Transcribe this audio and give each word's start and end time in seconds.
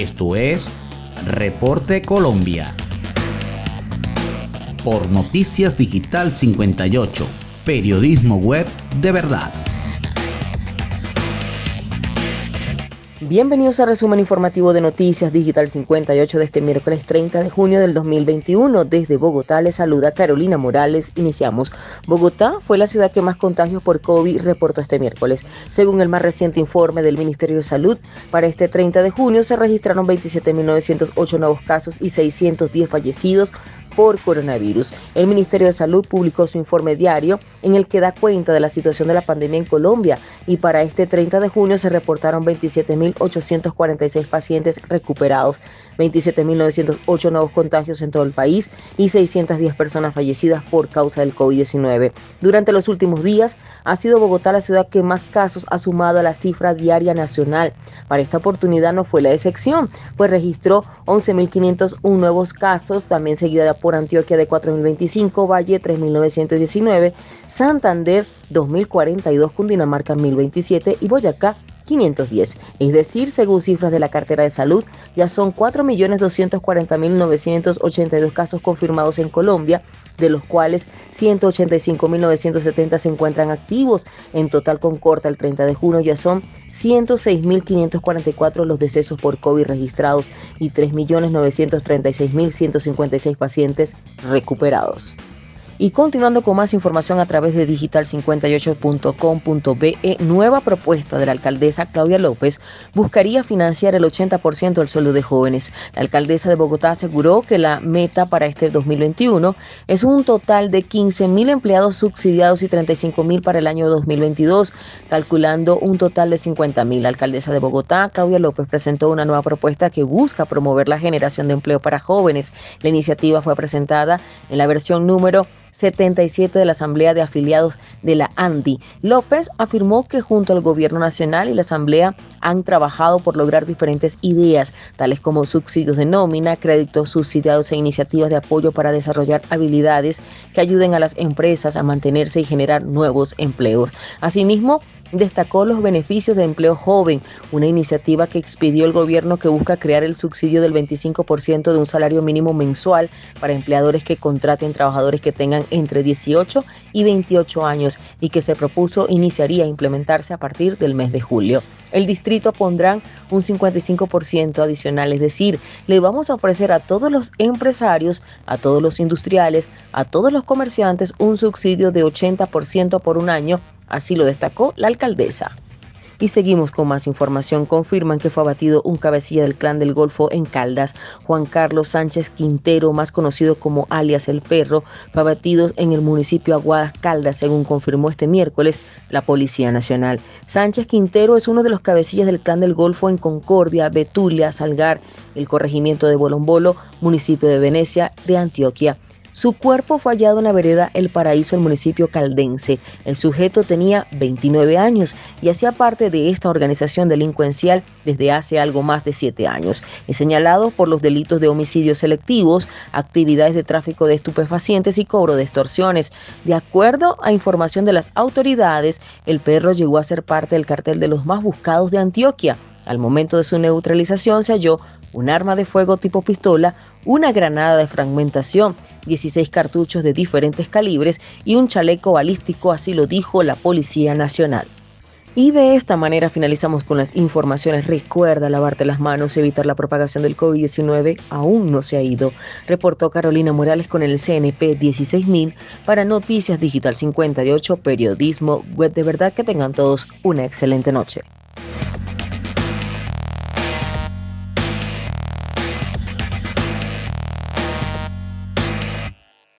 Esto 0.00 0.34
es 0.34 0.64
Reporte 1.26 2.00
Colombia. 2.00 2.74
Por 4.82 5.06
Noticias 5.10 5.76
Digital 5.76 6.34
58, 6.34 7.26
periodismo 7.66 8.36
web 8.38 8.66
de 9.02 9.12
verdad. 9.12 9.52
Bienvenidos 13.22 13.78
al 13.80 13.88
resumen 13.88 14.18
informativo 14.18 14.72
de 14.72 14.80
Noticias 14.80 15.30
Digital 15.30 15.68
58 15.68 16.38
de 16.38 16.44
este 16.46 16.62
miércoles 16.62 17.04
30 17.04 17.42
de 17.42 17.50
junio 17.50 17.78
del 17.78 17.92
2021. 17.92 18.86
Desde 18.86 19.18
Bogotá 19.18 19.60
les 19.60 19.74
saluda 19.74 20.12
Carolina 20.12 20.56
Morales. 20.56 21.12
Iniciamos. 21.16 21.70
Bogotá 22.06 22.54
fue 22.66 22.78
la 22.78 22.86
ciudad 22.86 23.12
que 23.12 23.20
más 23.20 23.36
contagios 23.36 23.82
por 23.82 24.00
COVID 24.00 24.40
reportó 24.40 24.80
este 24.80 24.98
miércoles. 24.98 25.44
Según 25.68 26.00
el 26.00 26.08
más 26.08 26.22
reciente 26.22 26.60
informe 26.60 27.02
del 27.02 27.18
Ministerio 27.18 27.56
de 27.56 27.62
Salud, 27.62 27.98
para 28.30 28.46
este 28.46 28.68
30 28.68 29.02
de 29.02 29.10
junio 29.10 29.44
se 29.44 29.56
registraron 29.56 30.06
27.908 30.06 31.38
nuevos 31.38 31.60
casos 31.60 32.00
y 32.00 32.08
610 32.08 32.88
fallecidos 32.88 33.52
por 34.00 34.18
coronavirus. 34.18 34.94
El 35.14 35.26
Ministerio 35.26 35.66
de 35.66 35.74
Salud 35.74 36.06
publicó 36.08 36.46
su 36.46 36.56
informe 36.56 36.96
diario 36.96 37.38
en 37.60 37.74
el 37.74 37.86
que 37.86 38.00
da 38.00 38.14
cuenta 38.14 38.54
de 38.54 38.58
la 38.58 38.70
situación 38.70 39.08
de 39.08 39.12
la 39.12 39.20
pandemia 39.20 39.58
en 39.58 39.66
Colombia 39.66 40.18
y 40.46 40.56
para 40.56 40.80
este 40.80 41.06
30 41.06 41.38
de 41.38 41.48
junio 41.50 41.76
se 41.76 41.90
reportaron 41.90 42.46
27.846 42.46 44.26
pacientes 44.26 44.80
recuperados, 44.88 45.60
27.908 45.98 47.30
nuevos 47.30 47.50
contagios 47.50 48.00
en 48.00 48.10
todo 48.10 48.22
el 48.22 48.32
país 48.32 48.70
y 48.96 49.10
610 49.10 49.74
personas 49.74 50.14
fallecidas 50.14 50.62
por 50.64 50.88
causa 50.88 51.20
del 51.20 51.34
COVID-19. 51.34 52.12
Durante 52.40 52.72
los 52.72 52.88
últimos 52.88 53.22
días 53.22 53.56
ha 53.84 53.96
sido 53.96 54.18
Bogotá 54.18 54.50
la 54.52 54.62
ciudad 54.62 54.88
que 54.88 55.02
más 55.02 55.24
casos 55.24 55.66
ha 55.68 55.76
sumado 55.76 56.20
a 56.20 56.22
la 56.22 56.32
cifra 56.32 56.72
diaria 56.72 57.12
nacional. 57.12 57.74
Para 58.08 58.22
esta 58.22 58.38
oportunidad 58.38 58.94
no 58.94 59.04
fue 59.04 59.20
la 59.20 59.32
excepción, 59.32 59.90
pues 60.16 60.30
registró 60.30 60.86
11.501 61.04 61.98
nuevos 62.02 62.54
casos, 62.54 63.06
también 63.06 63.36
seguida 63.36 63.74
Antioquia 63.94 64.36
de 64.36 64.48
4.025, 64.48 65.48
Valle 65.48 65.80
3.919, 65.80 67.12
Santander 67.46 68.26
2042, 68.50 69.52
Cundinamarca 69.52 70.14
1027 70.14 70.98
y 71.00 71.08
Boyacá 71.08 71.56
510. 71.90 72.56
Es 72.78 72.92
decir, 72.92 73.32
según 73.32 73.60
cifras 73.60 73.90
de 73.90 73.98
la 73.98 74.10
cartera 74.10 74.44
de 74.44 74.50
salud, 74.50 74.84
ya 75.16 75.26
son 75.28 75.52
4.240.982 75.54 78.32
casos 78.32 78.62
confirmados 78.62 79.18
en 79.18 79.28
Colombia, 79.28 79.82
de 80.18 80.30
los 80.30 80.44
cuales 80.44 80.86
185.970 81.12 82.98
se 82.98 83.08
encuentran 83.08 83.50
activos. 83.50 84.06
En 84.32 84.50
total, 84.50 84.78
con 84.78 84.98
corta 84.98 85.28
el 85.28 85.36
30 85.36 85.66
de 85.66 85.74
junio 85.74 85.98
ya 86.00 86.16
son 86.16 86.44
106.544 86.72 88.64
los 88.64 88.78
decesos 88.78 89.20
por 89.20 89.38
COVID 89.38 89.66
registrados 89.66 90.30
y 90.60 90.70
3.936.156 90.70 93.36
pacientes 93.36 93.96
recuperados. 94.28 95.16
Y 95.82 95.92
continuando 95.92 96.42
con 96.42 96.56
más 96.56 96.74
información 96.74 97.20
a 97.20 97.26
través 97.26 97.54
de 97.54 97.66
digital58.com.be, 97.66 100.16
nueva 100.18 100.60
propuesta 100.60 101.16
de 101.16 101.24
la 101.24 101.32
alcaldesa 101.32 101.86
Claudia 101.86 102.18
López 102.18 102.60
buscaría 102.92 103.42
financiar 103.42 103.94
el 103.94 104.04
80% 104.04 104.74
del 104.74 104.90
sueldo 104.90 105.14
de 105.14 105.22
jóvenes. 105.22 105.72
La 105.94 106.02
alcaldesa 106.02 106.50
de 106.50 106.56
Bogotá 106.56 106.90
aseguró 106.90 107.40
que 107.40 107.56
la 107.56 107.80
meta 107.80 108.26
para 108.26 108.44
este 108.44 108.68
2021 108.68 109.56
es 109.86 110.04
un 110.04 110.24
total 110.24 110.70
de 110.70 110.82
15 110.82 111.28
mil 111.28 111.48
empleados 111.48 111.96
subsidiados 111.96 112.62
y 112.62 112.68
35 112.68 113.24
mil 113.24 113.40
para 113.40 113.58
el 113.58 113.66
año 113.66 113.88
2022, 113.88 114.74
calculando 115.08 115.78
un 115.78 115.96
total 115.96 116.28
de 116.28 116.36
50 116.36 116.84
mil. 116.84 117.04
La 117.04 117.08
alcaldesa 117.08 117.54
de 117.54 117.58
Bogotá, 117.58 118.10
Claudia 118.12 118.38
López, 118.38 118.68
presentó 118.68 119.08
una 119.08 119.24
nueva 119.24 119.40
propuesta 119.40 119.88
que 119.88 120.02
busca 120.02 120.44
promover 120.44 120.90
la 120.90 120.98
generación 120.98 121.48
de 121.48 121.54
empleo 121.54 121.80
para 121.80 121.98
jóvenes. 121.98 122.52
La 122.82 122.90
iniciativa 122.90 123.40
fue 123.40 123.56
presentada 123.56 124.20
en 124.50 124.58
la 124.58 124.66
versión 124.66 125.06
número 125.06 125.46
77 125.72 126.58
de 126.58 126.64
la 126.64 126.72
Asamblea 126.72 127.14
de 127.14 127.22
Afiliados 127.22 127.74
de 128.02 128.14
la 128.14 128.30
ANDI. 128.36 128.80
López 129.02 129.50
afirmó 129.58 130.06
que 130.06 130.20
junto 130.20 130.52
al 130.52 130.60
Gobierno 130.60 130.98
Nacional 130.98 131.48
y 131.48 131.54
la 131.54 131.62
Asamblea 131.62 132.14
han 132.40 132.62
trabajado 132.64 133.18
por 133.18 133.36
lograr 133.36 133.66
diferentes 133.66 134.16
ideas, 134.22 134.72
tales 134.96 135.20
como 135.20 135.44
subsidios 135.44 135.96
de 135.96 136.06
nómina, 136.06 136.56
créditos 136.56 137.10
subsidiados 137.10 137.70
e 137.72 137.76
iniciativas 137.76 138.30
de 138.30 138.36
apoyo 138.36 138.72
para 138.72 138.92
desarrollar 138.92 139.42
habilidades 139.50 140.22
que 140.54 140.60
ayuden 140.60 140.94
a 140.94 141.00
las 141.00 141.16
empresas 141.18 141.76
a 141.76 141.82
mantenerse 141.82 142.40
y 142.40 142.44
generar 142.44 142.84
nuevos 142.84 143.34
empleos. 143.38 143.90
Asimismo, 144.20 144.80
destacó 145.12 145.64
los 145.64 145.82
beneficios 145.82 146.36
de 146.36 146.44
empleo 146.44 146.74
joven, 146.74 147.20
una 147.52 147.66
iniciativa 147.66 148.26
que 148.26 148.38
expidió 148.38 148.84
el 148.84 148.92
gobierno 148.92 149.38
que 149.38 149.48
busca 149.48 149.76
crear 149.76 150.04
el 150.04 150.14
subsidio 150.14 150.62
del 150.62 150.72
25% 150.72 151.72
de 151.72 151.78
un 151.78 151.86
salario 151.86 152.22
mínimo 152.22 152.52
mensual 152.52 153.10
para 153.40 153.52
empleadores 153.52 154.04
que 154.04 154.16
contraten 154.16 154.72
trabajadores 154.72 155.20
que 155.20 155.32
tengan 155.32 155.64
entre 155.70 156.02
18 156.02 156.64
y 156.92 157.04
28 157.04 157.66
años 157.66 157.98
y 158.20 158.30
que 158.30 158.42
se 158.42 158.56
propuso 158.56 159.06
iniciaría 159.08 159.64
a 159.64 159.68
implementarse 159.68 160.34
a 160.34 160.38
partir 160.38 160.78
del 160.78 160.94
mes 160.94 161.12
de 161.12 161.20
julio. 161.20 161.62
El 161.92 162.06
distrito 162.06 162.52
pondrán 162.52 163.02
un 163.30 163.42
55% 163.42 164.60
adicional, 164.60 165.12
es 165.12 165.20
decir, 165.20 165.58
le 165.88 165.98
vamos 165.98 166.30
a 166.30 166.34
ofrecer 166.34 166.70
a 166.70 166.78
todos 166.78 167.10
los 167.10 167.32
empresarios, 167.38 168.22
a 168.46 168.58
todos 168.58 168.80
los 168.80 169.00
industriales, 169.00 169.66
a 169.92 170.04
todos 170.04 170.32
los 170.32 170.44
comerciantes 170.44 171.12
un 171.18 171.36
subsidio 171.36 171.90
de 171.90 172.04
80% 172.04 173.00
por 173.00 173.18
un 173.18 173.28
año 173.28 173.60
Así 173.90 174.16
lo 174.16 174.24
destacó 174.24 174.72
la 174.76 174.88
alcaldesa. 174.88 175.54
Y 176.20 176.28
seguimos 176.28 176.70
con 176.70 176.86
más 176.86 177.06
información. 177.06 177.64
Confirman 177.64 178.18
que 178.18 178.28
fue 178.28 178.42
abatido 178.42 178.82
un 178.82 178.98
cabecilla 178.98 179.42
del 179.42 179.54
clan 179.54 179.78
del 179.78 179.94
Golfo 179.94 180.30
en 180.30 180.44
Caldas. 180.44 180.94
Juan 181.24 181.46
Carlos 181.46 181.88
Sánchez 181.88 182.28
Quintero, 182.28 182.92
más 182.92 183.10
conocido 183.10 183.54
como 183.54 183.86
alias 183.88 184.28
El 184.28 184.42
Perro, 184.42 184.84
fue 185.14 185.22
abatido 185.22 185.70
en 185.76 185.92
el 185.92 186.02
municipio 186.02 186.54
Aguadas 186.54 186.92
Caldas, 187.00 187.38
según 187.38 187.64
confirmó 187.64 188.10
este 188.10 188.26
miércoles 188.26 188.80
la 189.08 189.22
Policía 189.22 189.72
Nacional. 189.72 190.20
Sánchez 190.46 190.86
Quintero 190.86 191.38
es 191.38 191.48
uno 191.48 191.62
de 191.62 191.70
los 191.70 191.80
cabecillas 191.80 192.26
del 192.26 192.40
clan 192.40 192.60
del 192.60 192.74
Golfo 192.74 193.08
en 193.08 193.16
Concordia, 193.16 193.88
Betulia, 193.88 194.52
Salgar, 194.52 195.00
el 195.34 195.48
corregimiento 195.48 196.06
de 196.06 196.16
Bolombolo, 196.16 196.76
municipio 197.00 197.48
de 197.48 197.58
Venecia, 197.58 198.12
de 198.26 198.36
Antioquia. 198.36 198.98
Su 199.32 199.52
cuerpo 199.52 199.98
fue 199.98 200.12
hallado 200.12 200.38
en 200.38 200.44
la 200.44 200.52
vereda 200.52 200.90
El 200.92 201.08
Paraíso, 201.08 201.54
el 201.54 201.62
municipio 201.62 202.08
caldense. 202.08 202.78
El 203.04 203.16
sujeto 203.16 203.62
tenía 203.62 204.06
29 204.12 204.76
años 204.76 205.14
y 205.40 205.48
hacía 205.48 205.72
parte 205.72 206.10
de 206.10 206.30
esta 206.30 206.50
organización 206.50 207.08
delincuencial 207.08 207.82
desde 208.04 208.32
hace 208.32 208.58
algo 208.58 208.82
más 208.82 209.04
de 209.04 209.12
7 209.12 209.46
años. 209.46 209.82
Es 210.08 210.16
señalado 210.16 210.70
por 210.70 210.88
los 210.88 211.00
delitos 211.00 211.40
de 211.40 211.48
homicidios 211.48 211.98
selectivos, 211.98 212.68
actividades 212.92 213.54
de 213.54 213.62
tráfico 213.62 214.06
de 214.06 214.14
estupefacientes 214.14 214.98
y 214.98 215.04
cobro 215.04 215.36
de 215.36 215.42
extorsiones. 215.42 216.12
De 216.44 216.54
acuerdo 216.54 217.16
a 217.22 217.32
información 217.32 217.84
de 217.84 217.92
las 217.92 218.10
autoridades, 218.14 219.00
el 219.26 219.40
perro 219.40 219.72
llegó 219.72 219.98
a 219.98 220.04
ser 220.04 220.22
parte 220.22 220.56
del 220.56 220.66
cartel 220.66 220.98
de 220.98 221.08
los 221.08 221.24
más 221.24 221.42
buscados 221.42 221.90
de 221.90 221.98
Antioquia. 221.98 222.56
Al 222.86 222.98
momento 222.98 223.36
de 223.36 223.44
su 223.44 223.58
neutralización 223.58 224.42
se 224.42 224.52
halló 224.52 224.78
un 225.12 225.30
arma 225.30 225.56
de 225.56 225.64
fuego 225.64 225.96
tipo 225.96 226.22
pistola, 226.22 226.74
una 227.04 227.32
granada 227.32 227.76
de 227.76 227.86
fragmentación, 227.86 228.76
16 229.06 229.48
cartuchos 229.50 230.02
de 230.02 230.12
diferentes 230.12 230.68
calibres 230.68 231.20
y 231.44 231.56
un 231.56 231.68
chaleco 231.68 232.12
balístico, 232.12 232.72
así 232.72 232.94
lo 232.94 233.06
dijo 233.06 233.42
la 233.42 233.54
Policía 233.54 234.14
Nacional. 234.14 234.66
Y 235.36 235.52
de 235.52 235.76
esta 235.76 235.96
manera 235.96 236.28
finalizamos 236.28 236.82
con 236.82 236.98
las 236.98 237.14
informaciones. 237.14 237.86
Recuerda 237.86 238.50
lavarte 238.50 238.84
las 238.84 238.98
manos, 238.98 239.36
evitar 239.36 239.64
la 239.64 239.76
propagación 239.76 240.24
del 240.24 240.36
COVID-19 240.36 241.20
aún 241.30 241.70
no 241.70 241.82
se 241.82 241.96
ha 241.96 242.02
ido. 242.02 242.32
Reportó 242.66 243.10
Carolina 243.10 243.52
Morales 243.52 243.86
con 243.86 244.02
el 244.02 244.18
CNP 244.18 244.74
16000 244.74 245.54
para 245.86 246.04
Noticias 246.04 246.58
Digital 246.58 246.96
58, 246.96 247.76
Periodismo 247.76 248.64
Web. 248.74 248.92
De 248.92 249.04
verdad 249.04 249.32
que 249.32 249.44
tengan 249.44 249.72
todos 249.72 250.08
una 250.24 250.44
excelente 250.44 250.90
noche. 250.90 251.22